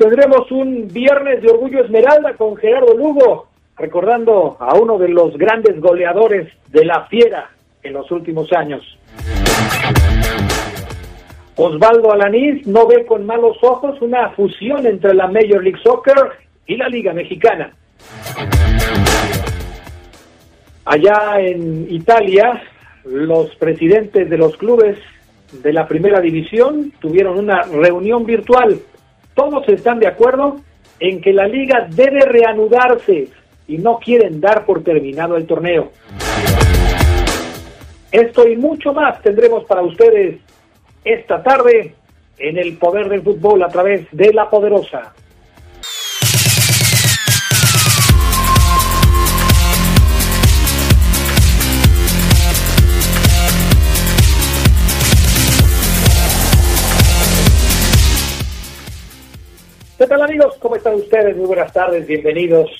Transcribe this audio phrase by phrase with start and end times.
[0.00, 5.78] Tendremos un viernes de Orgullo Esmeralda con Gerardo Lugo, recordando a uno de los grandes
[5.78, 7.50] goleadores de la fiera
[7.82, 8.82] en los últimos años.
[11.54, 16.30] Osvaldo Alanís no ve con malos ojos una fusión entre la Major League Soccer
[16.66, 17.70] y la Liga Mexicana.
[20.86, 22.62] Allá en Italia,
[23.04, 24.96] los presidentes de los clubes
[25.62, 28.80] de la primera división tuvieron una reunión virtual
[29.40, 30.56] todos están de acuerdo
[30.98, 33.28] en que la liga debe reanudarse
[33.66, 35.92] y no quieren dar por terminado el torneo.
[38.12, 40.40] Esto y mucho más tendremos para ustedes
[41.06, 41.94] esta tarde
[42.36, 45.14] en el poder del fútbol a través de la poderosa
[60.00, 60.56] ¿Qué tal amigos?
[60.60, 61.36] ¿Cómo están ustedes?
[61.36, 62.70] Muy buenas tardes, bienvenidos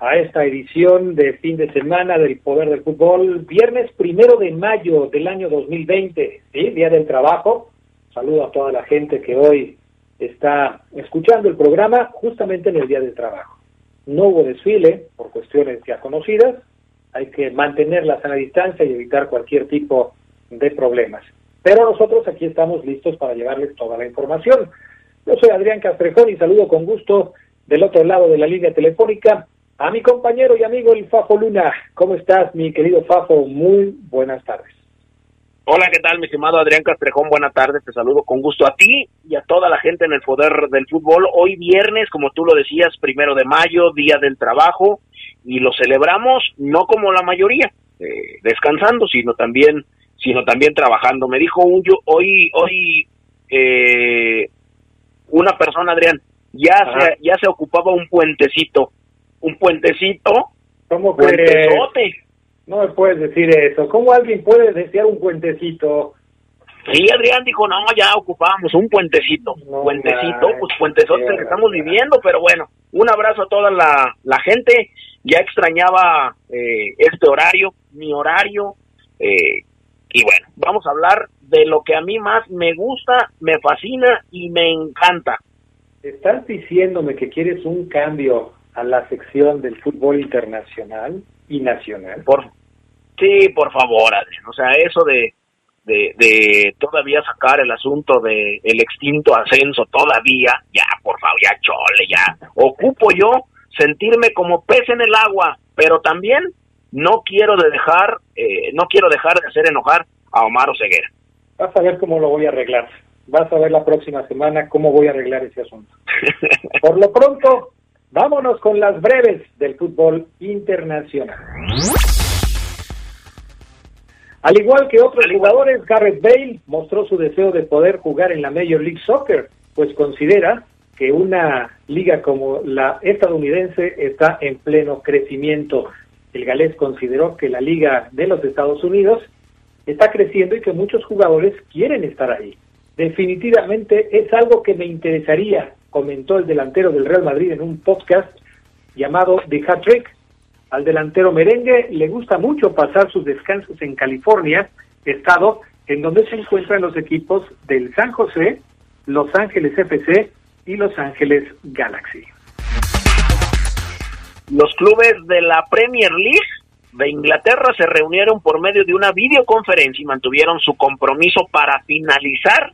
[0.00, 5.04] a esta edición de fin de semana del Poder del Fútbol, viernes primero de mayo
[5.12, 6.70] del año 2020, ¿sí?
[6.70, 7.68] Día del Trabajo.
[8.14, 9.76] Saludo a toda la gente que hoy
[10.18, 13.58] está escuchando el programa justamente en el Día del Trabajo.
[14.06, 16.62] No hubo desfile por cuestiones ya conocidas,
[17.12, 20.14] hay que mantener la sana distancia y evitar cualquier tipo
[20.48, 21.24] de problemas.
[21.62, 24.70] Pero nosotros aquí estamos listos para llevarles toda la información.
[25.30, 27.34] Yo soy Adrián Castrejón y saludo con gusto
[27.68, 29.46] del otro lado de la línea telefónica
[29.78, 31.72] a mi compañero y amigo el Fafo Luna.
[31.94, 33.46] ¿Cómo estás, mi querido Fafo?
[33.46, 34.74] Muy buenas tardes.
[35.66, 37.28] Hola, ¿qué tal, mi estimado Adrián Castrejón?
[37.30, 40.20] Buenas tardes, te saludo con gusto a ti y a toda la gente en el
[40.20, 41.28] poder del fútbol.
[41.32, 44.98] Hoy viernes, como tú lo decías, primero de mayo, Día del Trabajo,
[45.44, 47.70] y lo celebramos no como la mayoría,
[48.00, 49.84] eh, descansando, sino también,
[50.16, 51.28] sino también trabajando.
[51.28, 53.06] Me dijo un hoy, hoy,
[53.48, 54.48] eh,
[55.30, 56.20] una persona, Adrián,
[56.52, 58.90] ya se, ya se ocupaba un puentecito,
[59.40, 60.50] un puentecito,
[60.90, 62.16] ¿Cómo puentezote.
[62.66, 63.88] No me puedes decir eso.
[63.88, 66.14] ¿Cómo alguien puede desear un puentecito?
[66.92, 69.54] Sí, Adrián dijo, no, ya ocupábamos un puentecito.
[69.84, 74.90] puentecito, pues puentezote que estamos viviendo, pero bueno, un abrazo a toda la, la gente.
[75.22, 78.74] Ya extrañaba eh, este horario, mi horario.
[79.20, 79.62] Eh,
[80.12, 84.24] y bueno, vamos a hablar de lo que a mí más me gusta, me fascina
[84.30, 85.38] y me encanta.
[86.02, 92.22] ¿Estás diciéndome que quieres un cambio a la sección del fútbol internacional y nacional?
[92.24, 92.44] Por,
[93.18, 94.44] sí, por favor, Adrián.
[94.48, 95.34] O sea, eso de,
[95.84, 101.50] de, de todavía sacar el asunto de el extinto ascenso todavía, ya, por favor, ya
[101.60, 102.48] chole, ya.
[102.54, 103.30] Ocupo yo
[103.78, 106.52] sentirme como pez en el agua, pero también
[106.92, 111.08] no quiero de dejar, eh, no quiero dejar de hacer enojar a Omar Oseguera.
[111.58, 112.88] Vas a ver cómo lo voy a arreglar.
[113.26, 115.94] Vas a ver la próxima semana cómo voy a arreglar ese asunto.
[116.80, 117.70] Por lo pronto,
[118.10, 121.38] vámonos con las breves del fútbol internacional.
[124.42, 128.50] Al igual que otros jugadores, Garrett Bale mostró su deseo de poder jugar en la
[128.50, 130.64] Major League Soccer, pues considera
[130.96, 135.86] que una liga como la estadounidense está en pleno crecimiento.
[136.32, 139.22] El galés consideró que la liga de los Estados Unidos
[139.86, 142.56] está creciendo y que muchos jugadores quieren estar ahí.
[142.96, 148.28] Definitivamente es algo que me interesaría, comentó el delantero del Real Madrid en un podcast
[148.94, 150.14] llamado The Hat Trick.
[150.70, 154.70] Al delantero merengue le gusta mucho pasar sus descansos en California,
[155.04, 158.60] estado en donde se encuentran los equipos del San José,
[159.06, 160.30] Los Ángeles FC
[160.66, 162.24] y Los Ángeles Galaxy.
[164.50, 166.48] Los clubes de la Premier League
[166.92, 172.72] de Inglaterra se reunieron por medio de una videoconferencia y mantuvieron su compromiso para finalizar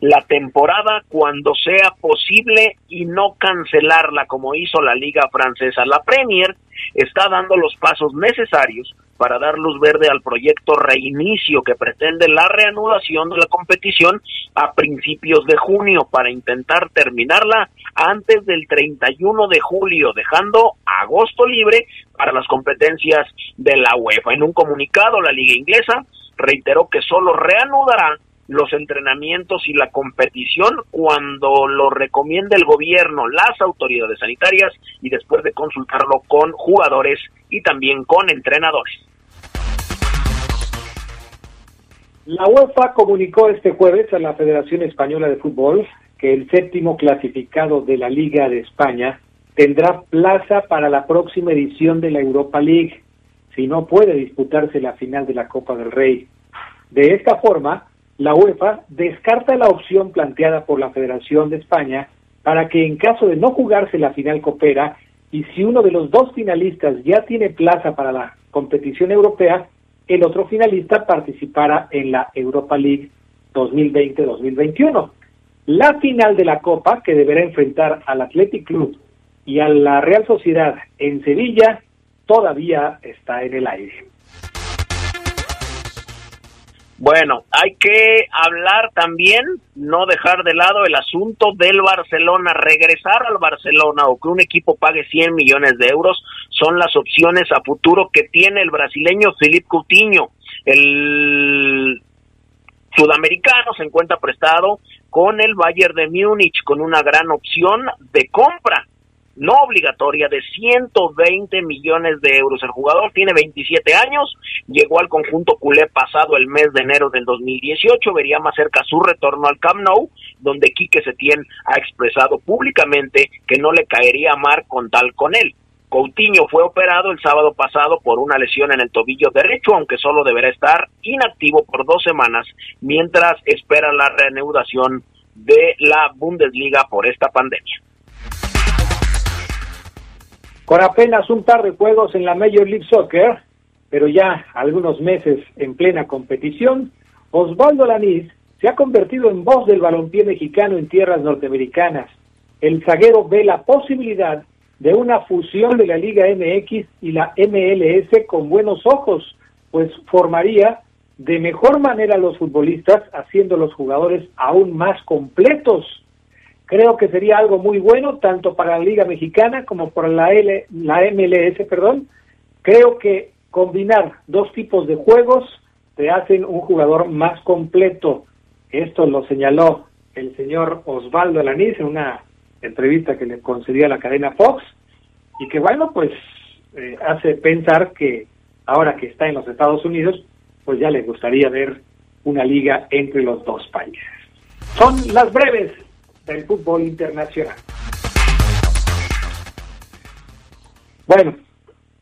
[0.00, 5.86] la temporada cuando sea posible y no cancelarla como hizo la liga francesa.
[5.86, 6.56] La Premier
[6.94, 12.48] está dando los pasos necesarios para dar luz verde al proyecto Reinicio que pretende la
[12.48, 14.20] reanudación de la competición
[14.54, 21.86] a principios de junio para intentar terminarla antes del 31 de julio, dejando agosto libre
[22.16, 23.26] para las competencias
[23.56, 24.34] de la UEFA.
[24.34, 26.04] En un comunicado, la Liga Inglesa
[26.36, 33.60] reiteró que solo reanudará los entrenamientos y la competición cuando lo recomiende el gobierno, las
[33.60, 37.18] autoridades sanitarias y después de consultarlo con jugadores
[37.48, 39.00] y también con entrenadores.
[42.26, 45.86] La UEFA comunicó este jueves a la Federación Española de Fútbol
[46.18, 49.18] que el séptimo clasificado de la Liga de España
[49.54, 53.02] tendrá plaza para la próxima edición de la Europa League,
[53.56, 56.28] si no puede disputarse la final de la Copa del Rey.
[56.90, 57.88] De esta forma,
[58.18, 62.08] la UEFA descarta la opción planteada por la Federación de España
[62.42, 64.96] para que en caso de no jugarse la final copera
[65.30, 69.68] y si uno de los dos finalistas ya tiene plaza para la competición europea,
[70.06, 73.10] el otro finalista participara en la Europa League
[73.54, 75.10] 2020-2021.
[75.66, 78.98] La final de la Copa, que deberá enfrentar al Athletic Club
[79.46, 81.80] y a la Real Sociedad en Sevilla,
[82.26, 84.11] todavía está en el aire.
[87.04, 89.44] Bueno, hay que hablar también,
[89.74, 94.76] no dejar de lado el asunto del Barcelona, regresar al Barcelona o que un equipo
[94.76, 99.66] pague 100 millones de euros son las opciones a futuro que tiene el brasileño Felipe
[99.66, 100.28] Coutinho.
[100.64, 102.00] El
[102.96, 104.78] sudamericano se encuentra prestado
[105.10, 107.80] con el Bayern de Múnich con una gran opción
[108.12, 108.86] de compra
[109.36, 112.62] no obligatoria de 120 millones de euros.
[112.62, 114.36] El jugador tiene 27 años,
[114.66, 119.00] llegó al conjunto culé pasado el mes de enero del 2018, vería más cerca su
[119.00, 124.64] retorno al Camp Nou, donde Quique Setién ha expresado públicamente que no le caería mar
[124.68, 125.54] con tal con él.
[125.88, 130.24] Coutinho fue operado el sábado pasado por una lesión en el tobillo derecho, aunque solo
[130.24, 132.46] deberá estar inactivo por dos semanas
[132.80, 135.04] mientras espera la reanudación
[135.34, 137.82] de la Bundesliga por esta pandemia.
[140.72, 143.42] Con apenas un par de juegos en la Major League Soccer,
[143.90, 146.92] pero ya algunos meses en plena competición,
[147.30, 152.08] Osvaldo Lanís se ha convertido en voz del balompié mexicano en tierras norteamericanas.
[152.62, 154.44] El zaguero ve la posibilidad
[154.78, 159.36] de una fusión de la Liga MX y la MLS con buenos ojos,
[159.70, 160.80] pues formaría
[161.18, 166.01] de mejor manera a los futbolistas, haciendo los jugadores aún más completos.
[166.66, 170.66] Creo que sería algo muy bueno tanto para la Liga Mexicana como para la, L,
[170.70, 172.08] la MLS, perdón.
[172.62, 175.44] Creo que combinar dos tipos de juegos
[175.96, 178.24] te hacen un jugador más completo.
[178.70, 182.24] Esto lo señaló el señor Osvaldo Alaniz en una
[182.62, 184.62] entrevista que le concedía la cadena Fox
[185.40, 186.10] y que bueno, pues
[186.76, 188.26] eh, hace pensar que
[188.66, 190.24] ahora que está en los Estados Unidos,
[190.64, 191.82] pues ya le gustaría ver
[192.24, 194.02] una liga entre los dos países.
[194.76, 195.72] Son las breves
[196.26, 197.56] del fútbol internacional.
[201.06, 201.36] Bueno,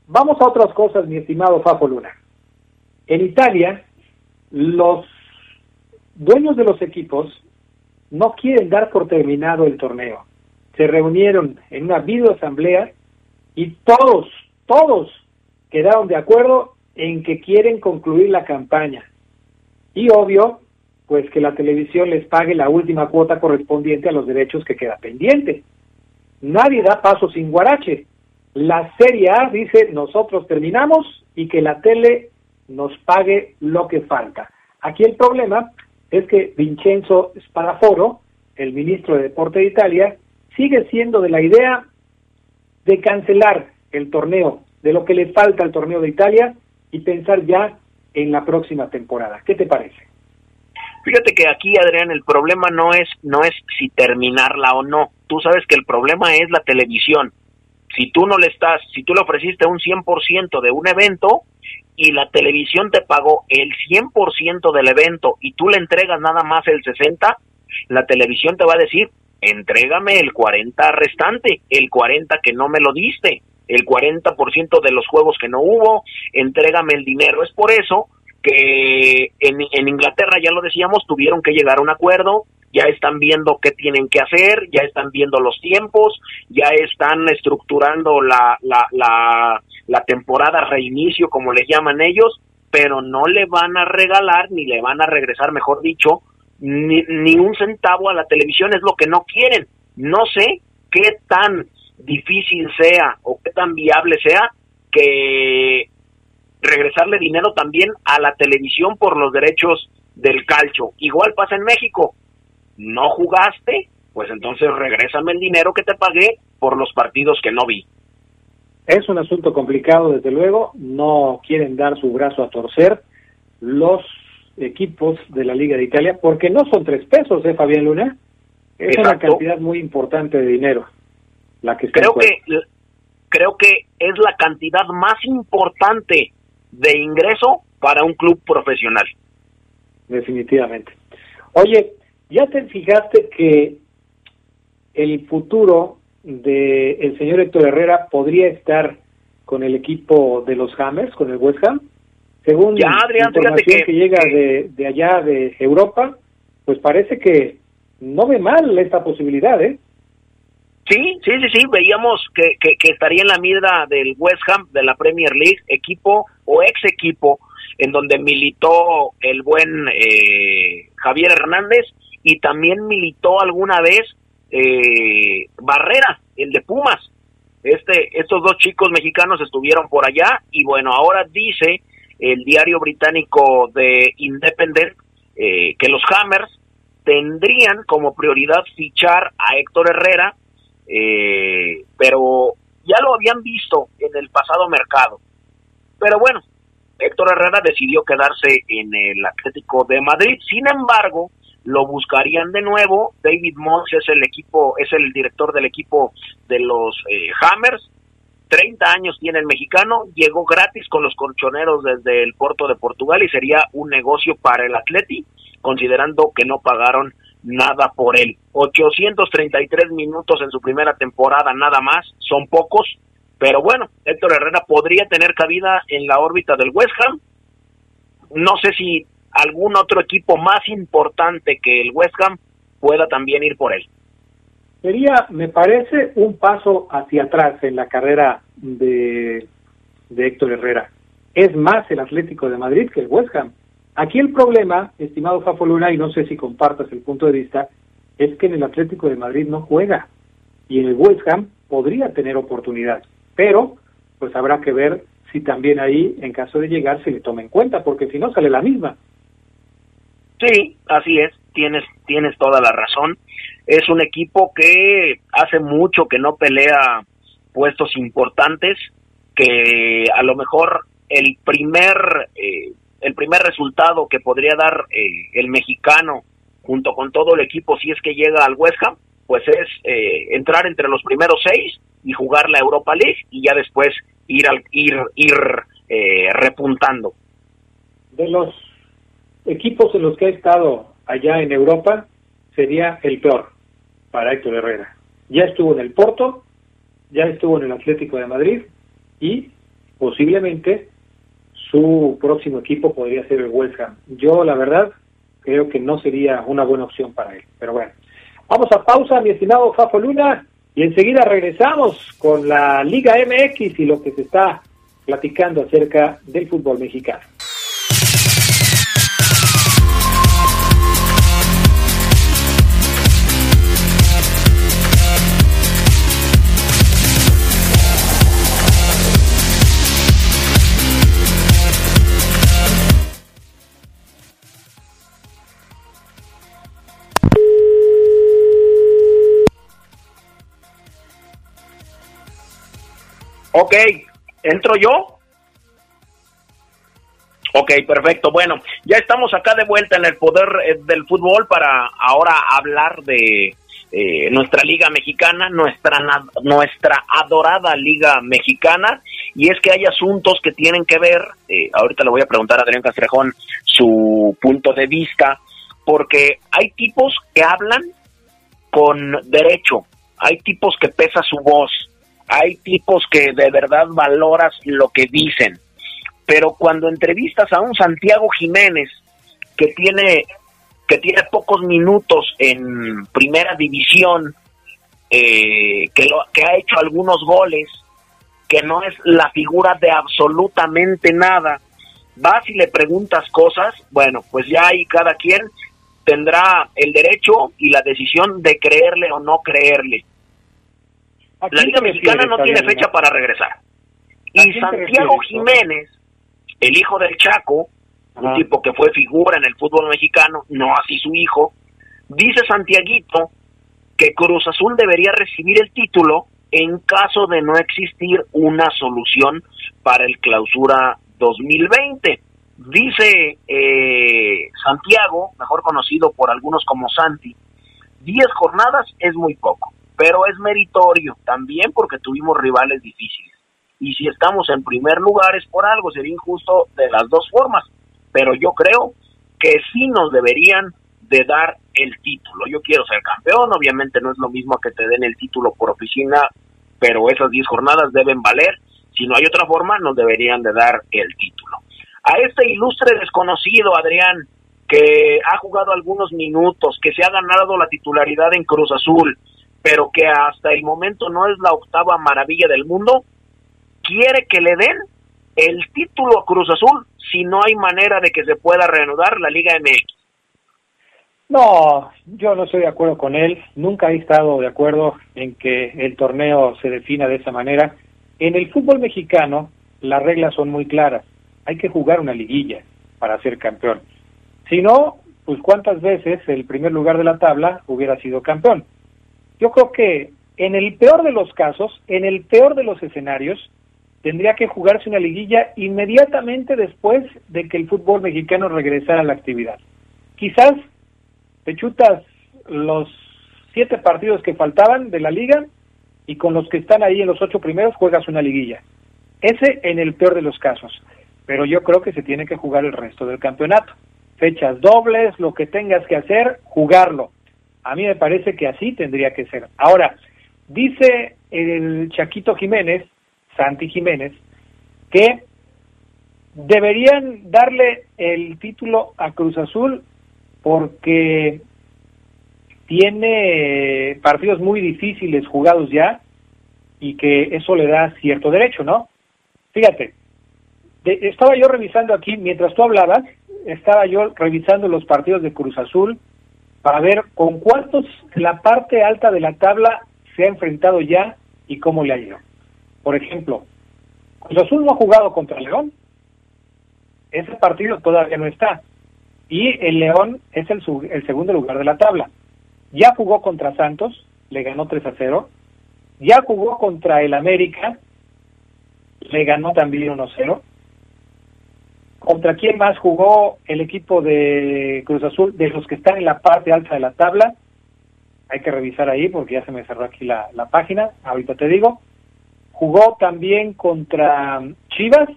[0.07, 2.11] vamos a otras cosas, mi estimado Fafo Luna.
[3.07, 3.85] En Italia,
[4.51, 5.07] los
[6.15, 7.33] dueños de los equipos
[8.11, 10.25] no quieren dar por terminado el torneo.
[10.77, 12.93] Se reunieron en una videoasamblea
[13.55, 14.29] y todos,
[14.67, 15.11] todos
[15.71, 19.05] quedaron de acuerdo en que quieren concluir la campaña.
[19.95, 20.61] Y obvio,
[21.11, 24.97] pues que la televisión les pague la última cuota correspondiente a los derechos que queda
[24.99, 25.65] pendiente.
[26.41, 28.07] Nadie da paso sin guarache.
[28.55, 32.29] La Serie A dice nosotros terminamos y que la tele
[32.69, 34.51] nos pague lo que falta.
[34.83, 35.73] Aquí el problema
[36.13, 38.21] es que Vincenzo Spadaforo,
[38.55, 40.17] el ministro de Deporte de Italia,
[40.55, 41.87] sigue siendo de la idea
[42.85, 46.55] de cancelar el torneo, de lo que le falta al torneo de Italia
[46.93, 47.79] y pensar ya
[48.15, 49.43] en la próxima temporada.
[49.45, 50.10] ¿Qué te parece?
[51.05, 55.11] Fíjate que aquí, Adrián, el problema no es, no es si terminarla o no.
[55.27, 57.33] Tú sabes que el problema es la televisión.
[57.97, 61.43] Si tú no le estás, si tú le ofreciste un 100% de un evento
[61.97, 66.67] y la televisión te pagó el 100% del evento y tú le entregas nada más
[66.69, 67.37] el 60,
[67.89, 69.09] la televisión te va a decir,
[69.41, 75.07] entrégame el 40 restante, el 40 que no me lo diste, el 40% de los
[75.07, 77.43] juegos que no hubo, entrégame el dinero.
[77.43, 78.09] Es por eso
[78.43, 83.59] que en, Inglaterra, ya lo decíamos, tuvieron que llegar a un acuerdo, ya están viendo
[83.61, 90.05] qué tienen que hacer, ya están viendo los tiempos, ya están estructurando la, la, la,
[90.05, 95.03] temporada reinicio, como le llaman ellos, pero no le van a regalar ni le van
[95.03, 96.21] a regresar, mejor dicho,
[96.61, 99.67] ni, ni un centavo a la televisión, es lo que no quieren.
[99.97, 101.67] No sé qué tan
[101.99, 104.51] difícil sea o qué tan viable sea
[104.91, 105.91] que
[106.61, 110.91] regresarle dinero también a la televisión por los derechos del calcho.
[110.99, 112.15] Igual pasa en México.
[112.77, 117.67] No jugaste, pues entonces regrésame el dinero que te pagué por los partidos que no
[117.67, 117.85] vi.
[118.87, 120.73] Es un asunto complicado, desde luego.
[120.75, 123.03] No quieren dar su brazo a torcer
[123.61, 124.03] los
[124.57, 128.17] equipos de la Liga de Italia, porque no son tres pesos, ¿eh, Fabián Luna?
[128.79, 130.87] Es una cantidad muy importante de dinero
[131.63, 132.43] la que creo que
[133.29, 136.33] creo que es la cantidad más importante
[136.73, 139.05] de ingreso para un club profesional.
[140.09, 140.93] Definitivamente.
[141.53, 141.93] Oye,
[142.29, 143.77] ¿ya te fijaste que
[144.95, 148.97] el futuro de el señor Héctor Herrera podría estar
[149.45, 151.81] con el equipo de los Hammers, con el West Ham?
[152.45, 152.89] Según la
[153.27, 156.17] información que, llega de, de allá de Europa,
[156.65, 157.59] pues parece que
[158.01, 159.79] no ve mal esta posibilidad, ¿eh?
[160.91, 164.83] Sí, sí, sí, sí, veíamos que, que, estaría en la mira del West Ham de
[164.83, 167.39] la Premier League, equipo o ex equipo
[167.79, 171.87] en donde militó el buen eh, Javier Hernández
[172.25, 174.01] y también militó alguna vez
[174.51, 176.99] eh, Barrera, el de Pumas.
[177.63, 181.83] Este, estos dos chicos mexicanos estuvieron por allá y bueno, ahora dice
[182.19, 184.97] el diario británico de Independent
[185.37, 186.51] eh, que los Hammers
[187.05, 190.35] tendrían como prioridad fichar a Héctor Herrera
[190.93, 192.55] eh, pero
[192.85, 195.21] ya lo habían visto en el pasado mercado.
[196.01, 196.41] Pero bueno,
[196.99, 200.39] Héctor Herrera decidió quedarse en el Atlético de Madrid.
[200.49, 201.31] Sin embargo,
[201.65, 203.15] lo buscarían de nuevo.
[203.23, 206.13] David Moss es el equipo, es el director del equipo
[206.49, 207.89] de los eh, Hammers.
[208.49, 213.23] 30 años tiene el mexicano, llegó gratis con los colchoneros desde el Porto de Portugal
[213.23, 215.25] y sería un negocio para el Atleti,
[215.61, 218.37] considerando que no pagaron nada por él.
[218.53, 222.99] 833 minutos en su primera temporada, nada más, son pocos,
[223.39, 227.21] pero bueno, Héctor Herrera podría tener cabida en la órbita del West Ham.
[228.35, 232.39] No sé si algún otro equipo más importante que el West Ham
[232.81, 233.89] pueda también ir por él.
[234.83, 239.47] Sería, me parece, un paso hacia atrás en la carrera de,
[240.17, 240.91] Héctor Herrera.
[241.35, 243.53] Es más el Atlético de Madrid que el West Ham.
[243.95, 247.69] Aquí el problema, estimado Fafo Luna, y no sé si compartas el punto de vista,
[248.19, 250.09] es que en el Atlético de Madrid no juega
[250.69, 253.03] y en el West Ham podría tener oportunidad,
[253.35, 253.77] pero
[254.19, 257.49] pues habrá que ver si también ahí, en caso de llegar, se le toma en
[257.49, 258.97] cuenta, porque si no sale la misma.
[260.41, 263.17] Sí, así es, tienes, tienes toda la razón.
[263.67, 267.03] Es un equipo que hace mucho que no pelea
[267.53, 268.79] puestos importantes,
[269.35, 275.49] que a lo mejor el primer eh, el primer resultado que podría dar eh, el
[275.49, 276.23] mexicano
[276.63, 280.35] junto con todo el equipo si es que llega al West Ham, pues es eh,
[280.35, 283.89] entrar entre los primeros seis y jugar la Europa League y ya después
[284.27, 285.35] ir al, ir ir
[285.89, 287.15] eh, repuntando.
[288.13, 288.55] De los
[289.47, 292.07] equipos en los que ha estado allá en Europa
[292.55, 293.51] sería el peor
[294.11, 294.97] para Héctor Herrera.
[295.29, 296.45] Ya estuvo en el Porto,
[297.11, 298.63] ya estuvo en el Atlético de Madrid
[299.21, 299.51] y
[299.99, 300.89] posiblemente
[301.71, 303.77] su próximo equipo podría ser el West.
[304.09, 304.91] Yo, la verdad,
[305.41, 307.45] creo que no sería una buena opción para él.
[307.59, 307.93] Pero bueno,
[308.49, 313.87] vamos a pausa, mi estimado Fafo Luna, y enseguida regresamos con la Liga MX y
[313.87, 314.63] lo que se está
[315.05, 317.21] platicando acerca del fútbol mexicano.
[343.71, 343.77] Ok,
[344.43, 345.21] ¿entro yo?
[347.55, 348.33] Ok, perfecto.
[348.33, 353.01] Bueno, ya estamos acá de vuelta en el poder eh, del fútbol para ahora hablar
[353.05, 353.55] de
[353.93, 356.01] eh, nuestra liga mexicana, nuestra,
[356.43, 359.03] nuestra adorada liga mexicana.
[359.37, 362.59] Y es que hay asuntos que tienen que ver, eh, ahorita le voy a preguntar
[362.59, 365.39] a Adrián Castrejón su punto de vista,
[365.85, 367.83] porque hay tipos que hablan
[368.73, 369.87] con derecho,
[370.19, 371.71] hay tipos que pesa su voz,
[372.31, 375.59] hay tipos que de verdad valoras lo que dicen,
[376.25, 378.89] pero cuando entrevistas a un Santiago Jiménez
[379.57, 380.25] que tiene
[380.87, 384.35] que tiene pocos minutos en primera división,
[385.09, 387.69] eh, que, lo, que ha hecho algunos goles,
[388.49, 391.61] que no es la figura de absolutamente nada,
[392.17, 395.43] vas y le preguntas cosas, bueno, pues ya ahí cada quien
[396.05, 400.05] tendrá el derecho y la decisión de creerle o no creerle
[401.41, 403.57] la Liga Mexicana no tiene fecha para regresar.
[404.33, 405.91] Y Santiago Jiménez,
[406.61, 407.69] el hijo del Chaco,
[408.17, 411.53] un tipo que fue figura en el fútbol mexicano, no así su hijo,
[412.09, 413.31] dice Santiaguito
[413.97, 419.43] que Cruz Azul debería recibir el título en caso de no existir una solución
[419.83, 422.21] para el clausura 2020.
[422.57, 427.35] Dice eh, Santiago, mejor conocido por algunos como Santi,
[428.01, 433.37] 10 jornadas es muy poco, pero es meritorio también porque tuvimos rivales difíciles.
[433.79, 437.65] Y si estamos en primer lugar es por algo, sería injusto de las dos formas,
[438.11, 438.95] pero yo creo
[439.39, 442.47] que sí nos deberían de dar el título.
[442.51, 445.69] Yo quiero ser campeón, obviamente no es lo mismo que te den el título por
[445.69, 446.23] oficina,
[446.79, 448.59] pero esas 10 jornadas deben valer.
[448.97, 451.59] Si no hay otra forma, nos deberían de dar el título.
[452.05, 454.17] A este ilustre desconocido, Adrián,
[454.67, 459.19] que ha jugado algunos minutos, que se ha ganado la titularidad en Cruz Azul,
[459.63, 463.05] pero que hasta el momento no es la octava maravilla del mundo,
[463.83, 464.77] quiere que le den
[465.37, 469.31] el título a Cruz Azul si no hay manera de que se pueda reanudar la
[469.31, 470.01] Liga MX.
[471.29, 473.43] No, yo no estoy de acuerdo con él.
[473.55, 477.77] Nunca he estado de acuerdo en que el torneo se defina de esa manera.
[478.19, 479.51] En el fútbol mexicano
[479.81, 481.05] las reglas son muy claras.
[481.47, 482.63] Hay que jugar una liguilla
[482.99, 483.81] para ser campeón.
[484.49, 488.65] Si no, pues cuántas veces el primer lugar de la tabla hubiera sido campeón.
[489.41, 493.51] Yo creo que en el peor de los casos, en el peor de los escenarios,
[494.03, 499.15] tendría que jugarse una liguilla inmediatamente después de que el fútbol mexicano regresara a la
[499.15, 499.59] actividad.
[500.17, 500.53] Quizás
[501.45, 502.03] te chutas
[502.49, 502.89] los
[503.53, 505.47] siete partidos que faltaban de la liga
[506.07, 508.63] y con los que están ahí en los ocho primeros juegas una liguilla.
[509.21, 510.73] Ese en el peor de los casos.
[511.27, 513.73] Pero yo creo que se tiene que jugar el resto del campeonato.
[514.17, 517.11] Fechas dobles, lo que tengas que hacer, jugarlo.
[517.63, 519.49] A mí me parece que así tendría que ser.
[519.57, 519.97] Ahora,
[520.49, 522.85] dice el Chaquito Jiménez,
[523.37, 524.13] Santi Jiménez,
[524.91, 525.25] que
[526.35, 529.83] deberían darle el título a Cruz Azul
[530.43, 531.41] porque
[532.67, 536.01] tiene partidos muy difíciles jugados ya
[536.79, 538.89] y que eso le da cierto derecho, ¿no?
[539.53, 539.93] Fíjate,
[540.85, 543.05] estaba yo revisando aquí, mientras tú hablabas,
[543.47, 545.99] estaba yo revisando los partidos de Cruz Azul
[546.63, 549.81] para ver con cuántos la parte alta de la tabla
[550.17, 552.19] se ha enfrentado ya y cómo le ha ido.
[552.83, 553.45] Por ejemplo,
[554.21, 555.73] Cruz Azul no ha jugado contra León.
[557.11, 558.63] Ese partido todavía no está
[559.31, 562.11] y el León es el, el segundo lugar de la tabla.
[562.73, 565.29] Ya jugó contra Santos, le ganó 3 a 0.
[566.01, 567.79] Ya jugó contra el América,
[569.01, 570.43] le ganó también 1 a 0.
[572.11, 575.37] ¿Contra quién más jugó el equipo de Cruz Azul?
[575.37, 577.35] De los que están en la parte alta de la tabla.
[578.29, 580.91] Hay que revisar ahí porque ya se me cerró aquí la, página.
[581.05, 581.81] Ahorita te digo.
[582.51, 585.09] Jugó también contra Chivas,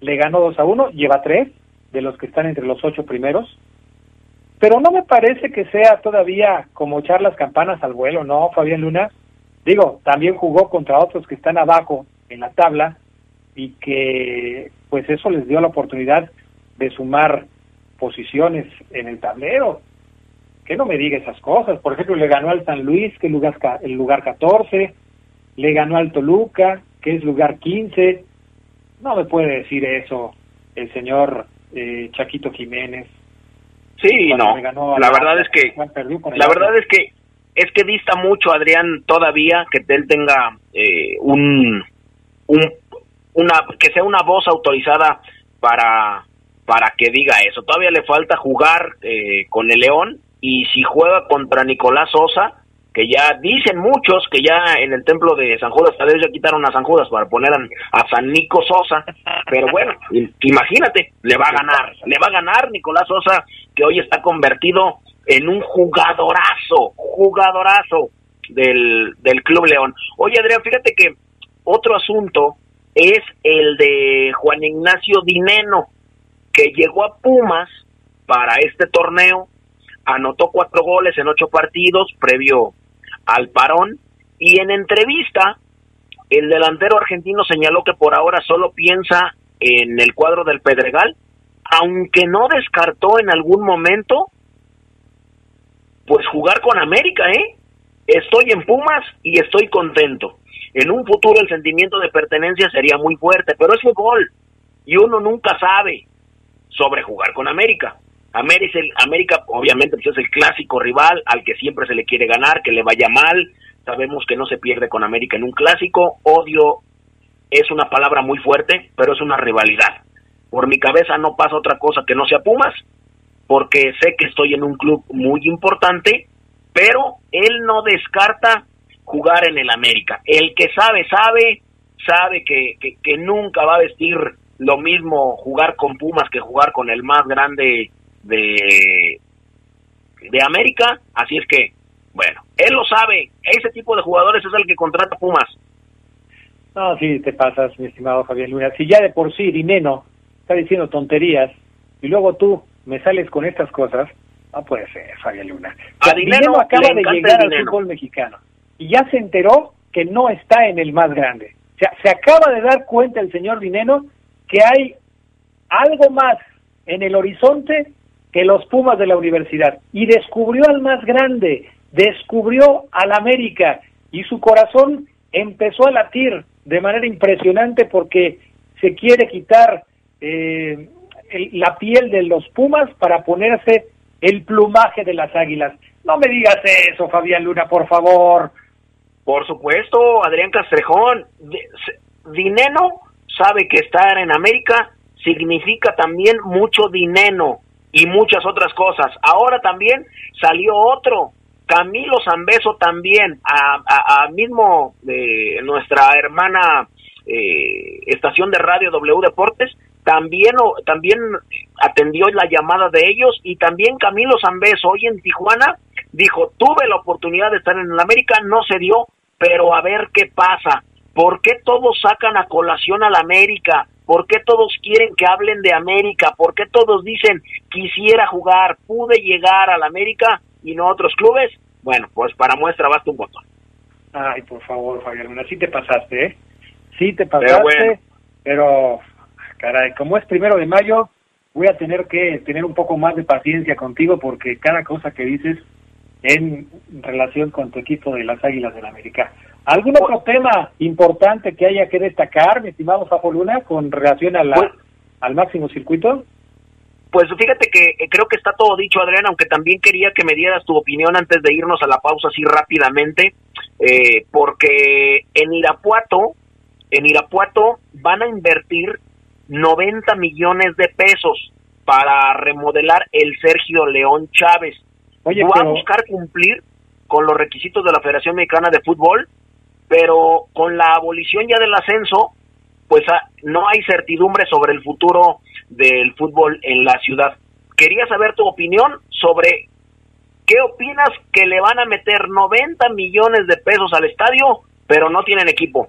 [0.00, 1.52] le ganó 2 a 1, lleva 3
[1.92, 3.56] de los que están entre los ocho primeros.
[4.58, 8.80] Pero no me parece que sea todavía como echar las campanas al vuelo, ¿no, Fabián
[8.80, 9.08] Luna?
[9.64, 12.98] Digo, también jugó contra otros que están abajo en la tabla
[13.54, 16.30] y que pues eso les dio la oportunidad
[16.76, 17.46] de sumar
[17.98, 19.80] posiciones en el tablero.
[20.64, 21.78] Que no me diga esas cosas.
[21.80, 24.94] Por ejemplo, le ganó al San Luis, que es lugar, el lugar 14,
[25.56, 28.24] le ganó al Toluca, que es lugar 15.
[29.02, 30.32] No me puede decir eso
[30.74, 33.06] el señor eh, Chaquito Jiménez.
[34.02, 34.98] Sí, no.
[34.98, 37.12] La, verdad es que la verdad es que
[37.54, 41.82] es que dista mucho Adrián todavía que él tenga eh, un,
[42.46, 42.72] un
[43.34, 45.20] una que sea una voz autorizada
[45.60, 46.24] para
[46.64, 47.62] para que diga eso.
[47.62, 53.08] Todavía le falta jugar eh, con el León y si juega contra Nicolás Sosa, que
[53.08, 56.64] ya dicen muchos que ya en el templo de San Judas tal vez ya quitaron
[56.64, 57.50] a San Judas para poner
[57.92, 59.04] a, San Nico Sosa,
[59.50, 59.92] pero bueno,
[60.40, 63.44] imagínate, le va a ganar, le va a ganar Nicolás Sosa,
[63.74, 68.10] que hoy está convertido en un jugadorazo, jugadorazo
[68.50, 69.92] del, del Club León.
[70.18, 71.16] Oye Adrián, fíjate que
[71.64, 72.56] otro asunto
[72.94, 75.88] es el de Juan Ignacio Dineno,
[76.52, 77.68] que llegó a Pumas
[78.26, 79.48] para este torneo,
[80.04, 82.72] anotó cuatro goles en ocho partidos previo
[83.26, 83.98] al parón
[84.38, 85.58] y en entrevista
[86.30, 91.16] el delantero argentino señaló que por ahora solo piensa en el cuadro del Pedregal,
[91.64, 94.26] aunque no descartó en algún momento
[96.06, 97.56] pues jugar con América, ¿eh?
[98.06, 100.38] Estoy en Pumas y estoy contento.
[100.74, 104.28] En un futuro el sentimiento de pertenencia sería muy fuerte, pero es fútbol
[104.84, 106.06] y uno nunca sabe
[106.68, 107.96] sobre jugar con América.
[108.32, 112.60] América, América obviamente pues, es el clásico rival al que siempre se le quiere ganar,
[112.62, 113.52] que le vaya mal.
[113.84, 116.18] Sabemos que no se pierde con América en un clásico.
[116.24, 116.78] Odio
[117.50, 120.02] es una palabra muy fuerte, pero es una rivalidad.
[120.50, 122.74] por mi cabeza no pasa otra cosa que no sea Pumas,
[123.48, 126.28] porque sé que estoy en un club muy importante,
[126.72, 128.64] pero él no descarta
[129.04, 130.20] jugar en el América.
[130.24, 131.62] El que sabe, sabe,
[132.04, 134.16] sabe que, que, nunca va a vestir
[134.58, 137.90] lo mismo jugar con Pumas que jugar con el más grande
[138.22, 139.20] de,
[140.20, 141.72] de América, así es que,
[142.12, 145.58] bueno, él lo sabe, ese tipo de jugadores es el que contrata Pumas.
[146.74, 148.70] No, sí, te pasas, mi estimado Javier Luna.
[148.76, 150.04] Si ya de por sí Dineno
[150.40, 151.52] está diciendo tonterías
[152.02, 154.08] y luego tú me sales con estas cosas,
[154.52, 155.74] no puede ser, Fabián Luna.
[156.00, 158.38] A Dinero, acaba de llegar al fútbol mexicano
[158.84, 161.54] y ya se enteró que no está en el más grande.
[161.74, 164.04] O sea, se acaba de dar cuenta el señor Dineno
[164.46, 164.94] que hay
[165.70, 166.36] algo más
[166.84, 167.92] en el horizonte
[168.30, 173.80] que los Pumas de la universidad y descubrió al más grande, descubrió al América
[174.12, 178.38] y su corazón empezó a latir de manera impresionante porque
[178.82, 179.84] se quiere quitar
[180.20, 180.90] eh,
[181.52, 183.86] la piel de los Pumas para ponerse
[184.20, 185.72] el plumaje de las águilas.
[186.04, 186.58] No me digas
[186.92, 188.50] eso, Fabián Luna, por favor.
[189.24, 191.24] Por supuesto, Adrián Castrejón.
[192.32, 194.90] Dinero sabe que estar en América
[195.22, 197.58] significa también mucho dinero
[197.92, 199.12] y muchas otras cosas.
[199.22, 200.06] Ahora también
[200.40, 201.32] salió otro,
[201.66, 206.88] Camilo Zambeso también, a, mismo de nuestra hermana
[207.26, 209.72] eh, estación de radio W Deportes,
[210.04, 211.18] también, también
[211.80, 215.78] atendió la llamada de ellos y también Camilo Zambeso hoy en Tijuana
[216.12, 219.06] dijo, tuve la oportunidad de estar en el América, no se dio,
[219.44, 220.82] pero a ver qué pasa.
[221.12, 223.86] ¿Por qué todos sacan a colación al América?
[224.06, 226.32] ¿Por qué todos quieren que hablen de América?
[226.36, 231.52] ¿Por qué todos dicen quisiera jugar, pude llegar al América y no a otros clubes?
[231.82, 233.44] Bueno, pues para muestra basta un botón.
[234.12, 236.36] Ay, por favor, Fabián, así te pasaste, ¿eh?
[236.98, 238.00] Sí te pasaste,
[238.42, 239.00] pero
[239.58, 241.08] caray, como es primero de mayo,
[241.52, 245.24] voy a tener que tener un poco más de paciencia contigo porque cada cosa que
[245.24, 245.58] dices
[246.24, 246.66] en
[247.02, 249.32] relación con tu equipo de las Águilas del América.
[249.66, 254.42] ¿Algún otro tema importante que haya que destacar, mi estimado Fafo Luna, con relación a
[254.44, 254.72] la, pues-
[255.20, 256.24] al máximo circuito?
[257.10, 260.34] Pues fíjate que eh, creo que está todo dicho, Adrián, aunque también quería que me
[260.34, 263.34] dieras tu opinión antes de irnos a la pausa así rápidamente,
[263.78, 266.32] eh, porque en Irapuato,
[266.90, 268.98] en Irapuato van a invertir
[269.48, 271.52] 90 millones de pesos
[271.84, 274.74] para remodelar el Sergio León Chávez.
[275.24, 276.62] Oye, Va a buscar cumplir
[277.06, 279.28] con los requisitos de la Federación Mexicana de Fútbol,
[279.88, 282.32] pero con la abolición ya del ascenso,
[282.88, 287.36] pues ah, no hay certidumbre sobre el futuro del fútbol en la ciudad.
[287.76, 289.68] Quería saber tu opinión sobre
[290.46, 295.22] qué opinas que le van a meter 90 millones de pesos al estadio, pero no
[295.24, 295.88] tienen equipo.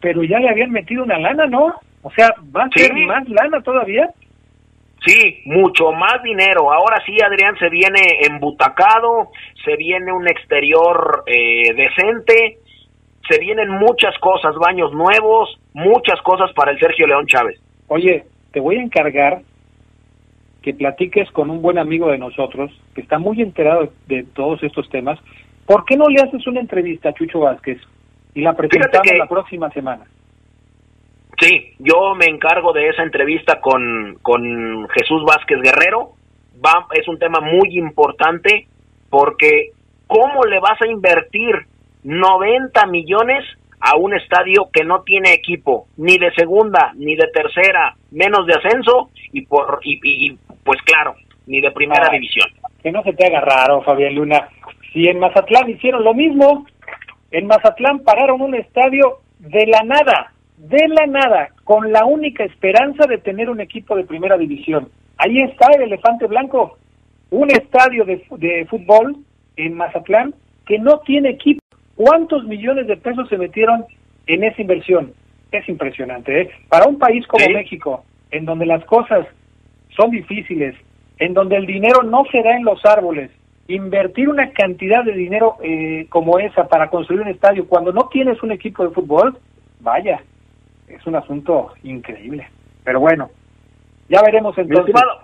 [0.00, 1.74] Pero ya le habían metido una lana, ¿no?
[2.02, 4.08] O sea, ¿va a ser más lana todavía?
[5.06, 6.72] Sí, mucho más dinero.
[6.72, 9.30] Ahora sí, Adrián, se viene embutacado,
[9.64, 12.58] se viene un exterior eh, decente,
[13.28, 17.60] se vienen muchas cosas, baños nuevos, muchas cosas para el Sergio León Chávez.
[17.86, 19.42] Oye, te voy a encargar
[20.62, 24.88] que platiques con un buen amigo de nosotros, que está muy enterado de todos estos
[24.90, 25.18] temas.
[25.66, 27.78] ¿Por qué no le haces una entrevista a Chucho Vázquez
[28.34, 30.04] y la presentamos la próxima semana?
[31.40, 36.14] Sí, yo me encargo de esa entrevista con, con Jesús Vázquez Guerrero.
[36.64, 38.66] Va, es un tema muy importante
[39.08, 39.70] porque
[40.08, 41.54] ¿cómo le vas a invertir
[42.02, 43.44] 90 millones
[43.80, 48.54] a un estadio que no tiene equipo, ni de segunda, ni de tercera, menos de
[48.54, 51.14] ascenso y por y, pues claro,
[51.46, 52.48] ni de primera división.
[52.82, 54.48] Que no se te haga raro, Fabián Luna.
[54.92, 56.66] Si en Mazatlán hicieron lo mismo,
[57.30, 63.06] en Mazatlán pararon un estadio de la nada de la nada, con la única esperanza
[63.06, 64.88] de tener un equipo de primera división.
[65.16, 66.78] Ahí está el elefante blanco,
[67.30, 69.16] un estadio de, de fútbol
[69.56, 70.34] en Mazatlán
[70.66, 71.62] que no tiene equipo.
[71.94, 73.84] ¿Cuántos millones de pesos se metieron
[74.26, 75.12] en esa inversión?
[75.50, 76.42] Es impresionante.
[76.42, 76.50] ¿eh?
[76.68, 79.26] Para un país como México, en donde las cosas
[79.96, 80.76] son difíciles,
[81.18, 83.30] en donde el dinero no se da en los árboles,
[83.66, 88.42] invertir una cantidad de dinero eh, como esa para construir un estadio cuando no tienes
[88.42, 89.36] un equipo de fútbol,
[89.80, 90.22] vaya,
[90.88, 92.48] es un asunto increíble.
[92.84, 93.30] Pero bueno,
[94.08, 94.84] ya veremos entonces.
[94.84, 95.20] Mi estimado,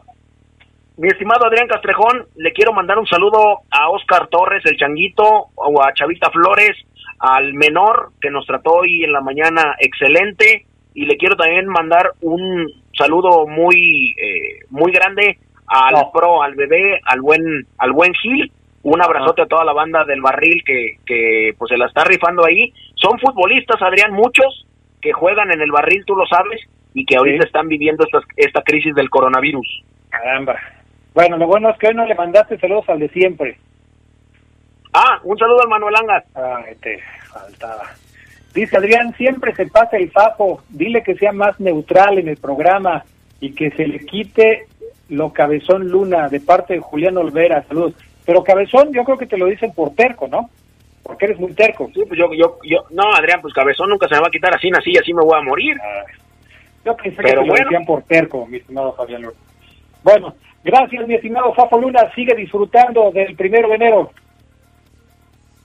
[0.96, 5.82] mi estimado Adrián Castrejón, le quiero mandar un saludo a Oscar Torres, el Changuito, o
[5.82, 6.76] a Chavita Flores,
[7.18, 12.12] al menor que nos trató hoy en la mañana excelente, y le quiero también mandar
[12.20, 18.52] un saludo muy eh, muy grande al pro, al bebé, al buen al buen Gil,
[18.82, 22.44] un abrazote a toda la banda del barril que, que pues se la está rifando
[22.44, 22.72] ahí.
[22.94, 24.66] Son futbolistas, Adrián, muchos,
[25.04, 26.62] que juegan en el barril, tú lo sabes,
[26.94, 29.84] y que ahorita están viviendo esta, esta crisis del coronavirus.
[30.08, 30.56] Caramba.
[31.12, 33.58] Bueno, lo bueno es que hoy no le mandaste saludos al de siempre.
[34.94, 36.24] Ah, un saludo al Manuel Angas.
[36.34, 37.84] Ay, te faltaba.
[38.54, 43.04] Dice Adrián, siempre se pasa el fajo, dile que sea más neutral en el programa
[43.40, 44.68] y que se le quite
[45.10, 47.92] lo cabezón Luna de parte de Julián Olvera, saludos.
[48.24, 50.48] Pero cabezón yo creo que te lo dicen por terco, ¿no?
[51.04, 51.90] Porque eres muy terco.
[51.94, 54.54] Sí, pues yo, yo, yo, no, Adrián, pues cabezón nunca se me va a quitar
[54.54, 55.76] así, así, así me voy a morir.
[55.80, 56.04] Ah,
[56.84, 59.36] yo pensé que te lo decían por terco, mi estimado Fabián Luna.
[60.02, 64.10] Bueno, gracias, mi estimado Fafo Luna, sigue disfrutando del primero de enero.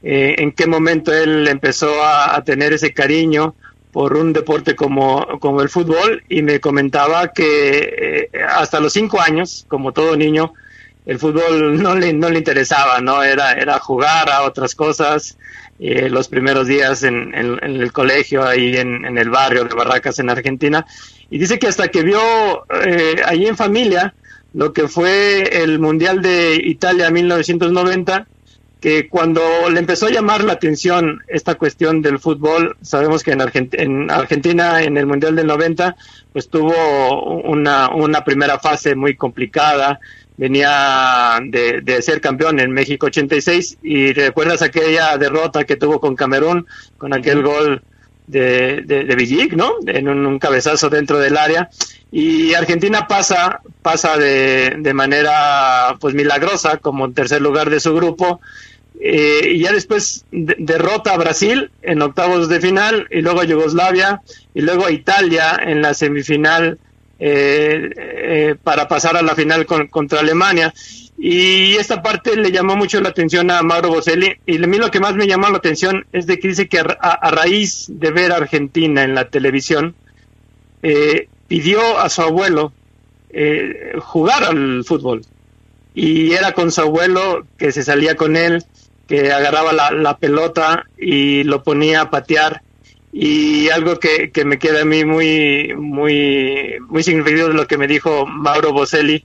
[0.02, 3.56] eh, en qué momento él empezó a, a tener ese cariño,
[3.93, 9.21] por un deporte como, como el fútbol y me comentaba que eh, hasta los cinco
[9.21, 10.54] años, como todo niño,
[11.05, 13.23] el fútbol no le, no le interesaba, ¿no?
[13.23, 15.37] Era, era jugar a otras cosas.
[15.79, 20.85] Eh, los primeros días en, el colegio, ahí en, el barrio de Barracas, en Argentina.
[21.29, 22.21] Y dice que hasta que vio
[22.85, 24.13] eh, allí en familia
[24.53, 28.27] lo que fue el Mundial de Italia 1990,
[28.79, 33.41] que cuando le empezó a llamar la atención esta cuestión del fútbol, sabemos que en,
[33.71, 35.95] en Argentina en el Mundial del 90
[36.31, 39.99] pues tuvo una, una primera fase muy complicada,
[40.43, 46.67] venía de, ser campeón en México 86 y recuerdas aquella derrota que tuvo con Camerún,
[46.97, 47.82] con aquel gol
[48.27, 49.75] de, de, de ¿no?
[49.88, 51.69] En un, cabezazo dentro del área.
[52.12, 58.41] Y Argentina pasa, pasa de, de manera pues milagrosa como tercer lugar de su grupo
[58.99, 64.21] eh, y ya después derrota a Brasil en octavos de final y luego a Yugoslavia
[64.53, 66.79] y luego a Italia en la semifinal
[67.25, 70.73] eh, eh, para pasar a la final contra Alemania.
[71.17, 74.91] Y esta parte le llamó mucho la atención a Mauro Boselli y a mí lo
[74.91, 78.33] que más me llamó la atención es de que dice que a, raíz de ver
[78.33, 79.95] a Argentina en la televisión,
[81.47, 82.73] pidió a su abuelo
[83.99, 85.21] jugar al fútbol
[85.95, 88.65] y era con su abuelo que se salía con él
[89.07, 92.63] que agarraba la, pelota y lo ponía a patear
[93.15, 97.78] y algo que, que, me queda a mí muy muy muy significativo de lo que
[97.78, 99.23] me dijo Mauro Boselli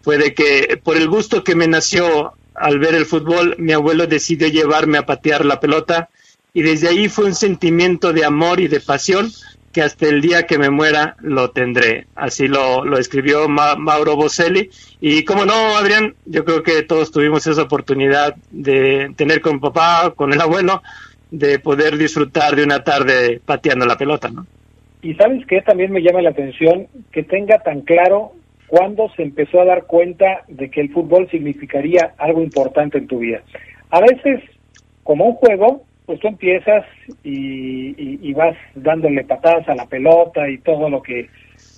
[0.00, 4.06] fue de que por el gusto que me nació al ver el fútbol mi abuelo
[4.06, 6.08] decidió llevarme a patear la pelota
[6.54, 9.30] y desde ahí fue un sentimiento de amor y de pasión
[9.76, 12.06] que hasta el día que me muera lo tendré.
[12.14, 14.70] Así lo, lo escribió Mauro Boselli.
[15.02, 20.14] Y como no, Adrián, yo creo que todos tuvimos esa oportunidad de tener con papá,
[20.16, 20.82] con el abuelo,
[21.38, 24.46] de poder disfrutar de una tarde pateando la pelota, ¿no?
[25.02, 28.32] Y sabes que también me llama la atención que tenga tan claro
[28.66, 33.18] cuándo se empezó a dar cuenta de que el fútbol significaría algo importante en tu
[33.18, 33.42] vida.
[33.90, 34.42] A veces,
[35.04, 36.84] como un juego, pues tú empiezas
[37.22, 41.28] y, vas dándole patadas a la pelota y todo lo que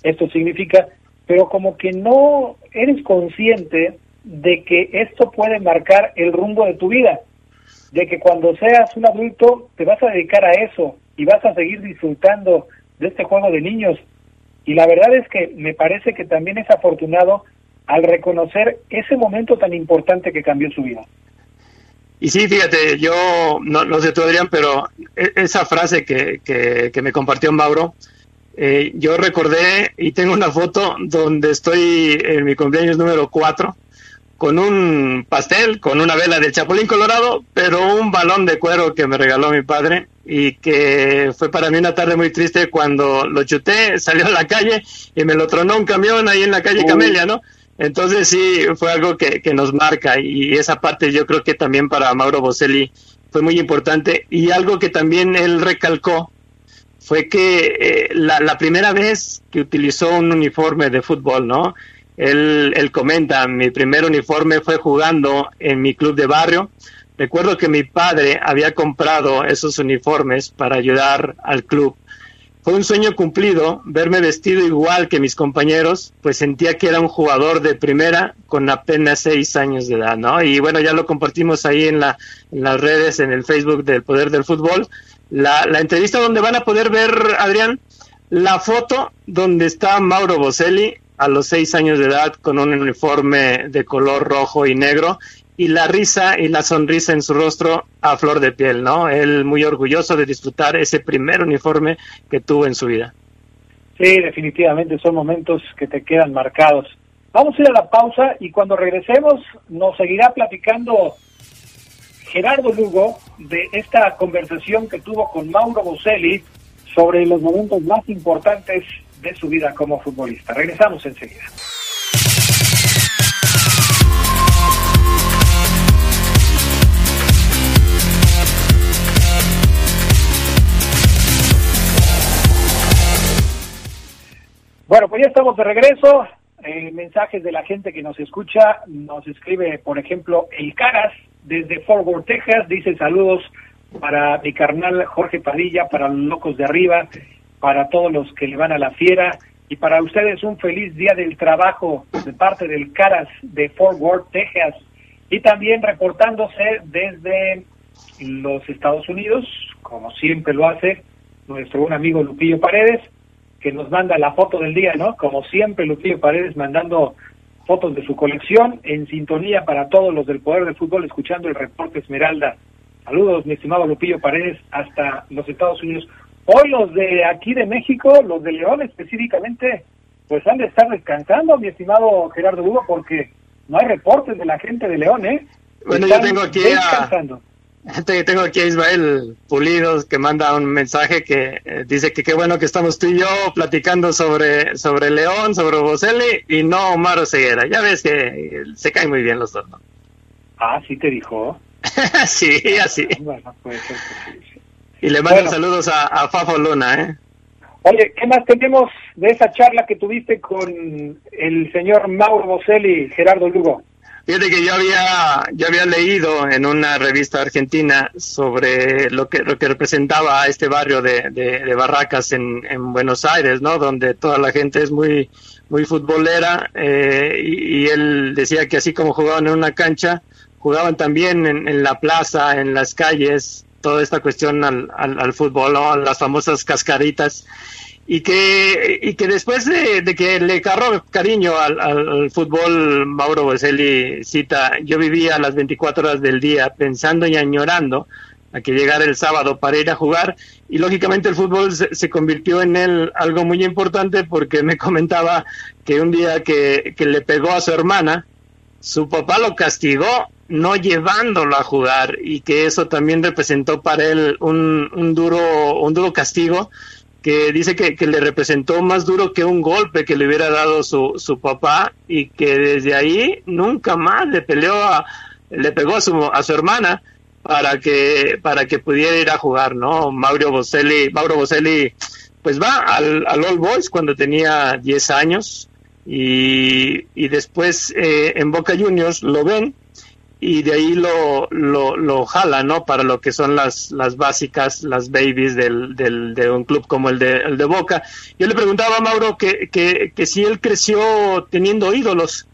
[0.03, 0.87] esto significa,
[1.25, 6.89] pero como que no eres consciente de que esto puede marcar el rumbo de tu
[6.89, 7.21] vida,
[7.91, 11.53] de que cuando seas un adulto te vas a dedicar a eso y vas a
[11.53, 12.67] seguir disfrutando
[12.99, 13.99] de este juego de niños.
[14.65, 17.43] Y la verdad es que me parece que también es afortunado
[17.87, 21.01] al reconocer ese momento tan importante que cambió su vida.
[22.19, 27.11] Y sí, fíjate, yo no, sé tú, Adrián, pero e, esa frase que, que, me
[27.11, 27.95] compartió Mauro,
[28.57, 33.75] eh, yo recordé y tengo una foto donde estoy en mi cumpleaños número 4
[34.39, 39.05] con un pastel, con una vela del Chapulín Colorado, pero un balón de cuero que
[39.05, 43.43] me regaló mi padre y que fue para mí una tarde muy triste cuando lo
[43.43, 44.81] chuté, salió a la calle
[45.13, 47.41] y me lo tronó un camión ahí en la calle Camelia, ¿no?
[47.77, 51.89] Entonces sí, fue algo que, que nos marca y esa parte yo creo que también
[51.89, 52.91] para Mauro Boselli
[53.31, 56.31] fue muy importante y algo que también él recalcó
[57.01, 61.73] fue que eh, la, la, primera vez que utilizó un uniforme de fútbol, ¿no?
[62.19, 66.69] Él, él comenta, mi primer uniforme fue jugando en mi club de barrio.
[67.17, 71.95] Recuerdo que mi padre había comprado esos uniformes para ayudar al club
[72.61, 77.07] fue un sueño cumplido verme vestido igual que mis compañeros, pues sentía que era un
[77.07, 80.43] jugador de primera con apenas seis años de edad, ¿no?
[80.43, 82.17] Y bueno, ya lo compartimos ahí en, la,
[82.51, 84.87] en las redes, en el Facebook del Poder del Fútbol.
[85.29, 87.79] La, la entrevista donde van a poder ver, Adrián,
[88.29, 93.67] la foto donde está Mauro Boselli a los seis años de edad con un uniforme
[93.67, 95.19] de color rojo y negro
[95.57, 99.09] y la risa y la sonrisa en su rostro a flor de piel, ¿no?
[99.09, 101.97] Él muy orgulloso de disfrutar ese primer uniforme
[102.31, 103.13] que tuvo en su vida.
[103.97, 106.87] Sí, definitivamente son momentos que te quedan marcados.
[107.33, 111.15] Vamos a ir a la pausa y cuando regresemos nos seguirá platicando
[112.29, 116.41] Gerardo Lugo de esta conversación que tuvo con Mauro Boselli
[116.95, 118.85] sobre los momentos más importantes
[119.21, 120.53] de su vida como futbolista.
[120.53, 121.43] Regresamos enseguida.
[134.87, 136.27] Bueno, pues ya estamos de regreso.
[136.63, 138.79] Eh, mensajes de la gente que nos escucha.
[138.87, 141.13] Nos escribe, por ejemplo, El Caras
[141.43, 142.67] desde Fort Worth, Texas.
[142.67, 143.43] Dice saludos
[143.99, 147.07] para mi carnal Jorge Padilla, para los locos de arriba,
[147.59, 149.37] para todos los que le van a la fiera
[149.67, 154.31] y para ustedes un feliz día del trabajo de parte del Caras de Fort Worth,
[154.31, 154.75] Texas.
[155.29, 157.63] Y también reportándose desde
[158.19, 159.45] los Estados Unidos,
[159.83, 161.03] como siempre lo hace
[161.47, 163.01] nuestro buen amigo Lupillo Paredes
[163.59, 165.15] que nos manda la foto del día, ¿no?
[165.15, 167.15] Como siempre, Lupillo Paredes mandando
[167.65, 171.55] fotos de su colección en sintonía para todos los del Poder del Fútbol, escuchando el
[171.55, 172.55] reporte Esmeralda.
[173.03, 176.07] Saludos, mi estimado Lupillo Paredes, hasta los Estados Unidos.
[176.51, 179.85] Hoy los de aquí de México, los de León específicamente,
[180.27, 183.31] pues han de estar descansando, mi estimado Gerardo Hugo, porque
[183.67, 185.45] no hay reportes de la gente de León, ¿eh?
[185.85, 191.61] Bueno, yo tengo aquí a, tengo aquí a Ismael Pulidos que manda un mensaje que
[191.63, 195.77] eh, dice que qué bueno que estamos tú y yo platicando sobre, sobre León, sobre
[195.77, 197.67] Boselli y no Omar Ceguera.
[197.67, 199.79] Ya ves que se caen muy bien los dos, ¿no?
[200.57, 201.59] Ah, sí te dijo.
[202.25, 203.07] sí, así.
[205.01, 207.17] Y le mando saludos a, a, Fafo Luna, ¿eh?
[207.83, 210.69] Oye, ¿qué más tenemos de esa charla que tuviste con
[211.31, 213.81] el señor Mauro Boselli, Gerardo Lugo?
[214.25, 219.57] Fíjate que yo había, yo había leído en una revista argentina sobre lo que, lo
[219.57, 223.79] que representaba este barrio de, de, Barracas en, en, Buenos Aires, ¿no?
[223.79, 225.31] Donde toda la gente es muy,
[225.69, 230.21] muy futbolera eh, y, él decía que así como jugaban en una cancha,
[230.59, 235.73] jugaban también en, en la plaza, en las calles, toda esta cuestión al, al, fútbol,
[235.73, 235.95] ¿no?
[235.95, 237.45] las famosas cascaritas
[238.11, 244.79] y que, y que después de, que le carró cariño al, fútbol, Mauro Boselli cita,
[244.83, 248.07] yo vivía las 24 horas del día pensando y añorando
[248.51, 250.35] a que llegara el sábado para ir a jugar
[250.67, 255.45] y lógicamente el fútbol se, convirtió en él algo muy importante porque me comentaba
[255.85, 258.25] que un día que, que le pegó a su hermana,
[258.79, 264.35] su papá lo castigó no llevándolo a jugar y que eso también representó para él
[264.39, 266.69] un, un duro un duro castigo
[267.21, 271.13] que dice que, le representó más duro que un golpe que le hubiera dado su,
[271.17, 275.05] su papá y que desde ahí nunca más le peleó a,
[275.49, 277.01] le pegó a su, a su hermana
[277.43, 280.11] para que para que pudiera ir a jugar, ¿no?
[280.11, 281.93] Mauro Boselli, Mauro Boselli
[282.41, 285.69] pues va al, al All Boys cuando tenía 10 años
[286.05, 289.75] y, y después eh, en Boca Juniors lo ven
[290.41, 292.85] y de ahí lo, lo, lo jala, ¿no?
[292.85, 297.09] Para lo que son las, las básicas, las babies del, del, de un club como
[297.09, 298.03] el de, el de Boca.
[298.37, 302.47] Yo le preguntaba a Mauro que, que, que si él creció teniendo ídolos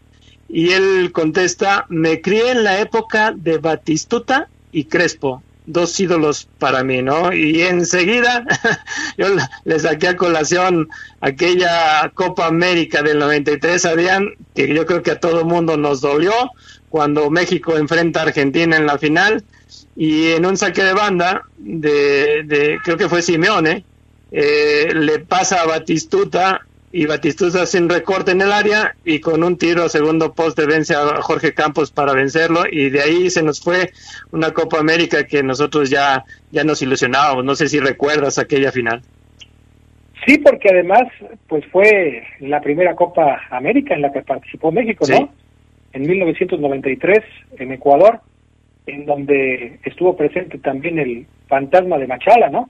[0.48, 6.82] y él contesta, me crié en la época de Batistuta y Crespo, dos ídolos para
[6.82, 7.32] mí, ¿no?
[7.32, 8.44] Y enseguida
[9.18, 9.26] yo
[9.64, 10.88] le saqué a colación
[11.20, 16.32] aquella Copa América del 93, Adrián, que yo creo que a todo mundo nos dolió,
[16.96, 19.44] cuando México enfrenta a Argentina en la final
[19.96, 23.84] y en un saque de banda de, creo que fue Simeone
[24.32, 29.58] eh, le pasa a Batistuta y Batistuta un recorte en el área y con un
[29.58, 33.60] tiro a segundo poste vence a Jorge Campos para vencerlo y de ahí se nos
[33.60, 33.90] fue
[34.30, 37.44] una Copa América que nosotros ya, ya nos ilusionábamos.
[37.44, 39.02] No sé si recuerdas aquella final.
[40.26, 41.02] Sí, porque además
[41.46, 45.30] pues fue la primera Copa América en la que participó México, ¿no?
[45.96, 47.24] En 1993
[47.58, 48.20] en Ecuador,
[48.86, 52.68] en donde estuvo presente también el fantasma de Machala, ¿no?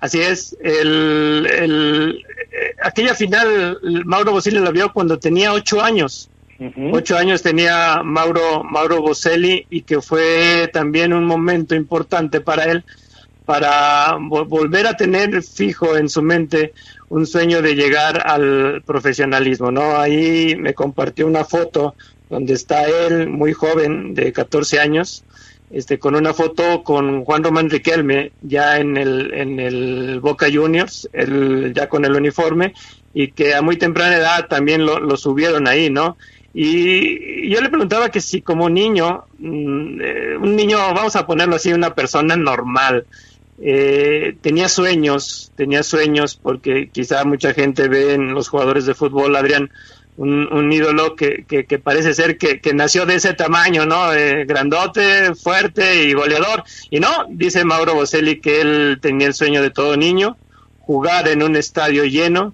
[0.00, 6.28] Así es, el, el, eh, aquella final Mauro Boselli la vio cuando tenía ocho años.
[6.92, 12.84] Ocho años tenía Mauro, Mauro Boselli y que fue también un momento importante para él
[13.50, 16.72] para volver a tener fijo en su mente
[17.08, 19.96] un sueño de llegar al profesionalismo, ¿no?
[19.96, 21.96] Ahí me compartió una foto
[22.28, 25.24] donde está él muy joven, de 14 años,
[25.72, 31.08] este, con una foto con Juan Román Riquelme ya en el, en el Boca Juniors,
[31.74, 32.72] ya con el uniforme,
[33.12, 36.16] y que a muy temprana edad también lo, lo subieron ahí, ¿no?
[36.52, 41.56] Y yo le preguntaba que si como niño, mm, eh, un niño, vamos a ponerlo
[41.56, 43.06] así, una persona normal,
[43.62, 49.36] eh, tenía sueños, tenía sueños, porque quizá mucha gente ve en los jugadores de fútbol,
[49.36, 49.70] Adrián,
[50.16, 54.12] un, ídolo que, que, parece ser que, nació de ese tamaño, ¿no?
[54.12, 56.64] Eh, grandote, fuerte y goleador.
[56.90, 60.36] Y no, dice Mauro Boselli que él tenía el sueño de todo niño,
[60.80, 62.52] jugar en un estadio lleno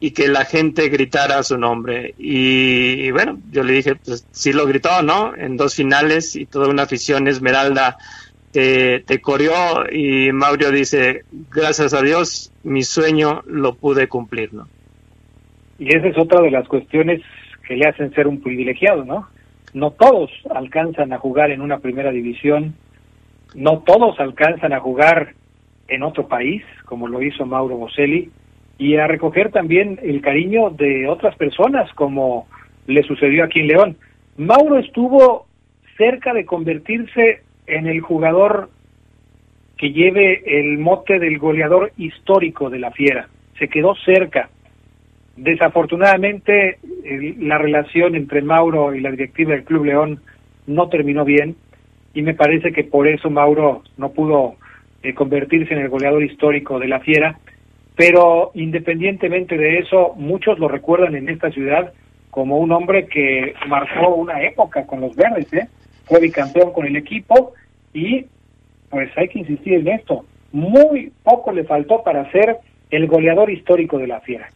[0.00, 2.14] y que la gente gritara su nombre.
[2.18, 5.34] Y, bueno, yo le dije, pues sí lo gritó, ¿no?
[5.36, 7.96] En dos finales y toda una afición esmeralda
[8.54, 9.52] te, te corrió
[9.90, 14.68] y Mauro dice, gracias a Dios, mi sueño lo pude cumplir, ¿no?
[15.80, 17.20] Y esa es otra de las cuestiones
[17.66, 19.26] que le hacen ser un privilegiado, ¿no?
[19.72, 22.74] No todos alcanzan a jugar en una primera división,
[23.56, 25.34] no todos alcanzan a jugar
[25.88, 28.30] en otro país, como lo hizo Mauro Boselli,
[28.78, 32.46] y a recoger también el cariño de otras personas, como
[32.86, 33.96] le sucedió aquí en León.
[34.36, 35.46] Mauro estuvo
[35.96, 38.70] cerca de convertirse en el jugador
[39.76, 43.28] que lleve el mote del goleador histórico de la Fiera.
[43.58, 44.50] Se quedó cerca,
[45.36, 46.78] Desafortunadamente,
[47.40, 50.20] la relación entre Mauro y la directiva del Club León
[50.66, 51.56] no terminó bien
[52.14, 54.54] y me parece que por eso Mauro no pudo
[55.02, 57.38] eh, convertirse en el goleador histórico de la Fiera,
[57.96, 61.92] pero independientemente de eso, muchos lo recuerdan en esta ciudad
[62.30, 65.68] como un hombre que marcó una época con los verdes, ¿eh?
[66.04, 67.52] Fue bicampeón con el equipo
[67.92, 68.26] y
[68.90, 72.58] pues hay que insistir en esto, muy poco le faltó para ser
[72.90, 74.48] el goleador histórico de la Fiera.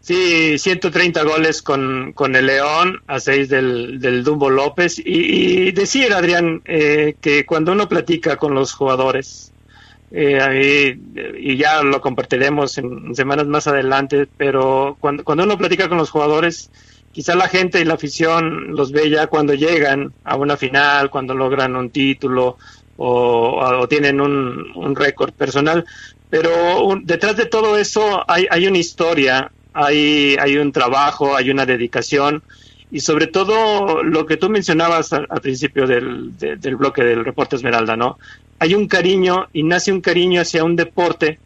[0.00, 5.00] Sí, 130 goles con, con el León a 6 del, del Dumbo López.
[5.02, 9.50] Y, decir, Adrián, eh, que cuando uno platica con los jugadores,
[10.10, 10.98] eh,
[11.38, 16.10] y ya lo compartiremos en, semanas más adelante, pero cuando, cuando uno platica con los
[16.10, 16.70] jugadores,
[17.14, 21.32] quizá la gente y la afición los ve ya cuando llegan a una final, cuando
[21.32, 22.58] logran un título
[22.96, 25.84] o, tienen un, un récord personal.
[26.28, 31.64] Pero detrás de todo eso hay, hay una historia, hay, hay un trabajo, hay una
[31.64, 32.42] dedicación
[32.90, 37.96] y sobre todo lo que tú mencionabas al, principio del, del, bloque del reporte Esmeralda,
[37.96, 38.18] ¿no?
[38.58, 41.38] Hay un cariño y nace un cariño hacia un deporte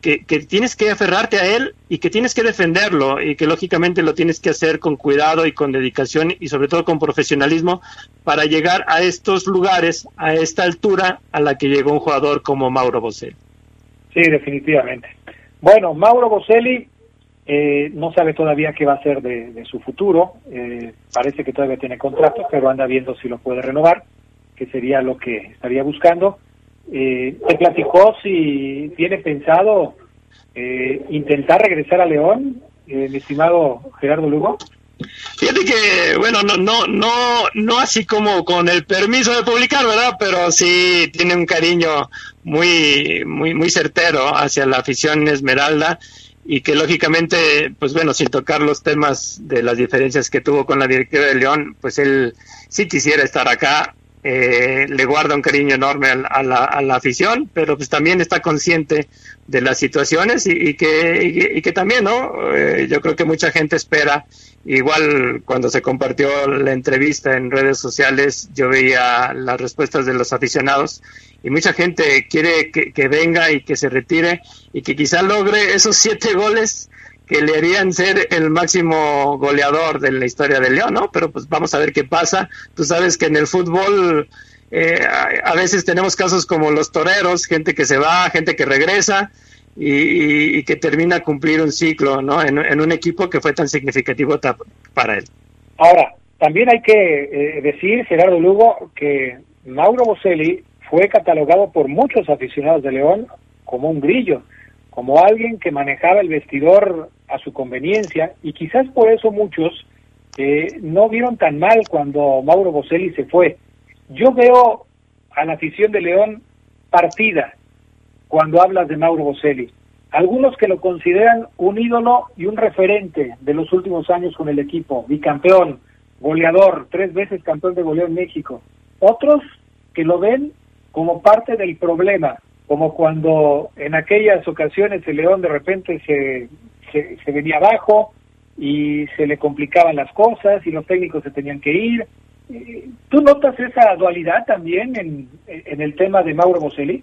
[0.00, 4.02] que, que, tienes que aferrarte a él y que tienes que defenderlo y que lógicamente
[4.02, 7.82] lo tienes que hacer con cuidado y con dedicación y sobre todo con profesionalismo
[8.24, 12.70] para llegar a estos lugares, a esta altura a la que llegó un jugador como
[12.70, 13.36] Mauro Boselli.
[14.14, 15.08] Sí, definitivamente.
[15.60, 16.88] Bueno, Mauro Boselli
[17.46, 20.34] eh, no sabe todavía qué va a ser de, su futuro.
[20.50, 24.04] Eh, parece que todavía tiene contrato, pero anda viendo si lo puede renovar,
[24.56, 26.38] que sería lo que estaría buscando.
[26.92, 29.94] Eh, ¿Te platicó si tiene pensado
[30.54, 34.58] eh, intentar regresar a León, mi estimado Gerardo Lugo?
[35.38, 37.10] Fíjate que, bueno, no, no, no,
[37.52, 40.16] no así como con el permiso de publicar, ¿verdad?
[40.18, 42.08] Pero sí tiene un cariño
[42.44, 45.98] muy, muy, muy certero hacia la afición Esmeralda
[46.46, 50.78] y que lógicamente, pues bueno, sin tocar los temas de las diferencias que tuvo con
[50.78, 52.34] la directiva de León, pues él
[52.68, 57.48] sí quisiera estar acá, eh, le guarda un cariño enorme a, la, a, la, afición,
[57.52, 59.08] pero pues también está consciente
[59.46, 62.52] de las situaciones y, que, y, que también, ¿no?
[62.52, 64.26] Eh, yo creo que mucha gente espera,
[64.64, 70.32] igual cuando se compartió la entrevista en redes sociales, yo veía las respuestas de los
[70.32, 71.02] aficionados
[71.42, 74.40] y mucha gente quiere que, venga y que se retire
[74.72, 76.90] y que quizá logre esos siete goles
[77.26, 81.10] que le harían ser el máximo goleador de la historia del León, ¿no?
[81.12, 82.48] Pero pues vamos a ver qué pasa.
[82.74, 84.28] Tú sabes que en el fútbol
[84.70, 85.00] eh,
[85.44, 89.30] a veces tenemos casos como los toreros, gente que se va, gente que regresa,
[89.76, 92.42] y, que termina cumplir un ciclo ¿no?
[92.42, 94.38] En, un equipo que fue tan significativo
[94.94, 95.24] para él.
[95.76, 102.28] Ahora, también hay que eh, decir, Gerardo Lugo, que Mauro Boselli fue catalogado por muchos
[102.28, 103.26] aficionados de León
[103.64, 104.42] como un grillo,
[104.96, 109.86] como alguien que manejaba el vestidor a su conveniencia y quizás por eso muchos
[110.38, 113.58] eh, no vieron tan mal cuando Mauro Boselli se fue.
[114.08, 114.86] Yo veo
[115.32, 116.42] a la afición de León
[116.88, 117.52] partida
[118.28, 119.70] cuando hablas de Mauro Boselli.
[120.12, 124.58] Algunos que lo consideran un ídolo y un referente de los últimos años con el
[124.58, 125.78] equipo, bicampeón,
[126.20, 128.62] goleador, tres veces campeón de goleo en México.
[129.00, 129.42] Otros
[129.92, 130.52] que lo ven
[130.90, 136.48] como parte del problema, como cuando en aquellas ocasiones el León de repente se,
[136.92, 138.12] se, venía abajo
[138.58, 142.06] y se le complicaban las cosas y los técnicos se tenían que ir.
[142.52, 147.02] Eh, ¿Tú notas esa dualidad también en, en el tema de Mauro Boselli?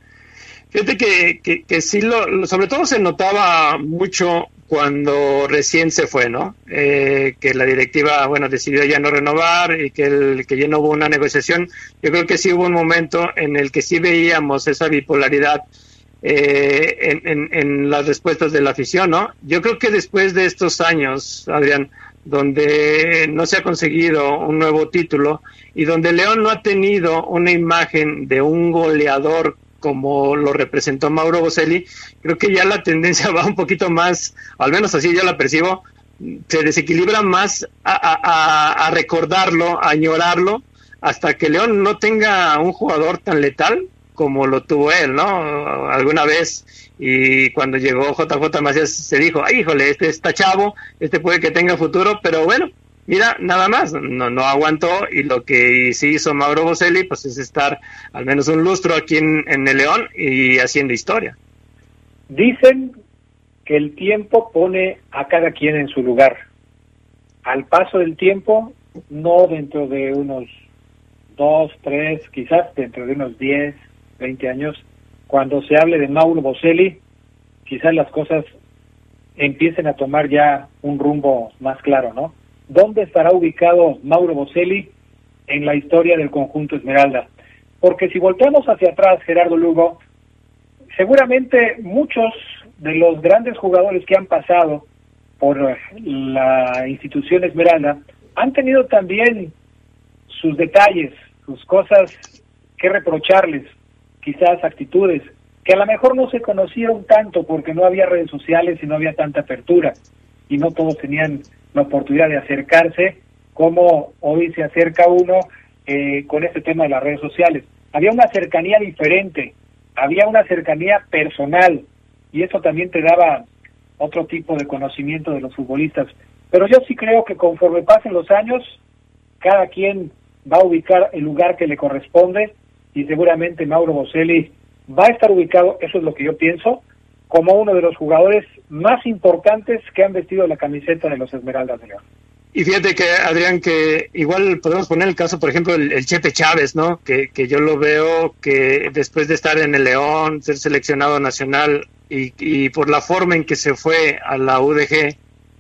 [0.70, 6.32] Fíjate que, que, que sí, lo, sobre todo se notaba mucho cuando recién se fue,
[6.32, 6.56] ¿no?
[6.68, 10.80] Eh, que la directiva, bueno, decidió ya no renovar y que, el, que ya no
[10.80, 11.70] hubo una negociación.
[12.02, 15.62] Yo creo que sí hubo un momento en el que sí veíamos esa bipolaridad
[16.24, 19.30] eh, en, en, en, las respuestas de la afición, ¿no?
[19.44, 21.92] Yo creo que después de estos años, Adrián,
[22.26, 25.44] donde no se ha conseguido un nuevo título
[25.76, 31.42] y donde León no ha tenido una imagen de un goleador como lo representó Mauro
[31.42, 31.86] Boselli,
[32.22, 35.84] creo que ya la tendencia va un poquito más, al menos así yo la percibo,
[36.48, 40.64] se desequilibra más a, recordarlo, a añorarlo,
[41.02, 45.90] hasta que León no tenga un jugador tan letal como lo tuvo él, ¿no?
[45.90, 46.66] Alguna vez,
[46.98, 51.52] y cuando llegó JJ Macías se dijo, Ay, híjole, este está chavo, este puede que
[51.52, 52.70] tenga futuro, pero bueno,
[53.08, 57.38] mira, nada más, no, no aguantó y lo que sí hizo Mauro Boselli pues es
[57.38, 57.80] estar
[58.12, 61.38] al menos un lustro aquí en, en el León y haciendo historia.
[62.30, 62.94] Dicen
[63.66, 66.38] que el tiempo pone a cada quien en su lugar.
[67.44, 68.74] Al paso del tiempo,
[69.10, 70.46] no dentro de unos
[71.36, 73.76] dos, tres, quizás dentro de unos diez,
[74.20, 74.76] veinte años,
[75.28, 77.00] cuando se hable de Mauro Boselli,
[77.66, 78.46] quizás las cosas
[79.36, 82.34] empiecen a tomar ya un rumbo más claro, ¿no?
[82.68, 84.90] Dónde estará ubicado Mauro Boselli
[85.48, 87.28] en la historia del conjunto Esmeralda.
[87.80, 90.00] Porque si volteamos hacia atrás, Gerardo Lugo,
[90.96, 92.34] seguramente muchos
[92.78, 94.86] de los grandes jugadores que han pasado
[95.40, 98.00] por la institución Esmeralda
[98.36, 99.52] han tenido también
[100.28, 101.14] sus detalles,
[101.46, 102.18] sus cosas
[102.78, 103.66] que reprocharles,
[104.22, 105.22] quizás actitudes
[105.64, 108.96] que a lo mejor no se conocieron tanto porque no había redes sociales y no
[108.96, 109.94] había tanta apertura
[110.50, 111.42] y no todos tenían
[111.74, 113.18] la oportunidad de acercarse
[113.54, 115.40] como hoy se acerca uno
[115.86, 117.64] eh, con este tema de las redes sociales.
[117.92, 119.54] Había una cercanía diferente,
[119.96, 121.82] había una cercanía personal
[122.32, 123.46] y eso también te daba
[123.98, 126.08] otro tipo de conocimiento de los futbolistas.
[126.50, 128.64] Pero yo sí creo que conforme pasen los años,
[129.40, 130.12] cada quien
[130.52, 132.54] va a ubicar el lugar que le corresponde
[132.94, 134.52] y seguramente Mauro Boselli
[134.88, 136.82] va a estar ubicado, eso es lo que yo pienso,
[137.34, 141.82] como uno de los jugadores más importantes que han vestido la camiseta de los Esmeraldas
[141.82, 142.04] de León.
[142.54, 146.76] Y fíjate que, Adrián, que igual podemos poner el caso, por ejemplo, el, Chepe Chávez,
[146.76, 147.00] ¿no?
[147.04, 151.88] Que, que, yo lo veo que después de estar en el León, ser seleccionado nacional
[152.08, 155.18] y, y por la forma en que se fue a la UDG,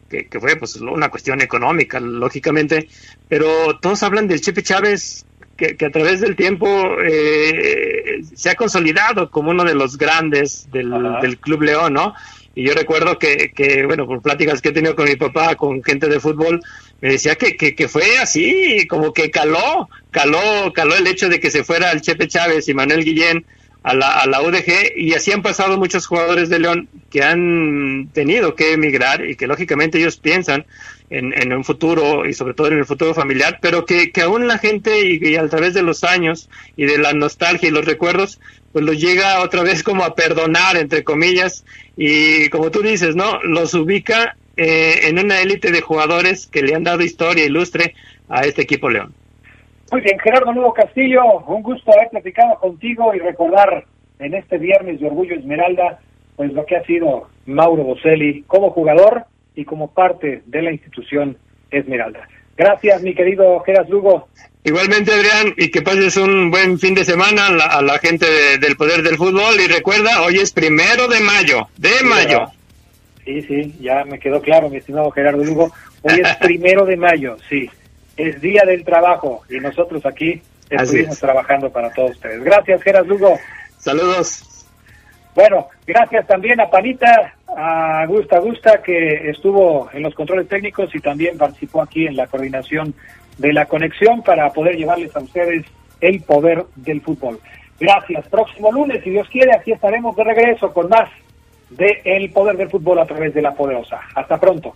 [0.09, 2.87] que, que, fue pues una cuestión económica, lógicamente,
[3.27, 5.25] pero todos hablan del Chepe Chávez
[5.57, 6.67] que, a través del tiempo
[7.03, 10.91] eh, se ha consolidado como uno de los grandes del,
[11.21, 12.13] del Club León, ¿no?
[12.55, 15.83] Y yo recuerdo que, que, bueno, por pláticas que he tenido con mi papá, con
[15.83, 16.61] gente de fútbol,
[17.01, 21.39] me decía que, que, que, fue así, como que caló, caló, caló el hecho de
[21.39, 23.45] que se fuera el Chepe Chávez y Manuel Guillén
[23.83, 28.09] a la, a la UDG y así han pasado muchos jugadores de León que han
[28.13, 30.65] tenido que emigrar y que lógicamente ellos piensan
[31.09, 34.47] en, en un futuro y sobre todo en el futuro familiar, pero que, que aún
[34.47, 38.39] la gente y, a través de los años y de la nostalgia y los recuerdos,
[38.71, 41.65] pues los llega otra vez como a perdonar, entre comillas,
[41.95, 43.43] y como tú dices, ¿no?
[43.43, 47.93] Los ubica eh, en una élite de jugadores que le han dado historia ilustre
[48.29, 49.13] a este equipo León.
[49.93, 53.85] Muy bien, Gerardo Nuevo Castillo, un gusto haber platicado contigo y recordar
[54.17, 55.99] en este viernes de Orgullo Esmeralda,
[56.35, 61.37] pues lo que ha sido Mauro Boselli como jugador y como parte de la institución
[61.69, 62.27] Esmeralda.
[62.57, 64.29] Gracias, mi querido Geras Lugo.
[64.63, 68.25] Igualmente, Adrián, y que pases un buen fin de semana a la, gente
[68.59, 69.61] del Poder del Fútbol.
[69.63, 72.47] Y recuerda, hoy es primero de mayo, de mayo.
[73.23, 75.71] Sí, sí, ya me quedó claro, mi estimado Gerardo Lugo.
[76.01, 77.69] Hoy es primero de mayo, sí.
[78.17, 82.43] Es Día del Trabajo y nosotros aquí estuvimos trabajando para todos ustedes.
[82.43, 83.37] Gracias, Geras Lugo.
[83.77, 84.67] Saludos.
[85.35, 90.99] Bueno, gracias también a Panita, a Gusta Gusta, que estuvo en los controles técnicos y
[90.99, 92.93] también participó aquí en la coordinación
[93.37, 95.65] de la conexión para poder llevarles a ustedes
[96.01, 97.39] el poder del fútbol.
[97.79, 98.27] Gracias.
[98.27, 101.09] Próximo lunes, si Dios quiere, aquí estaremos de regreso con más
[101.69, 103.99] de El Poder del Fútbol a través de la Poderosa.
[104.15, 104.75] Hasta pronto.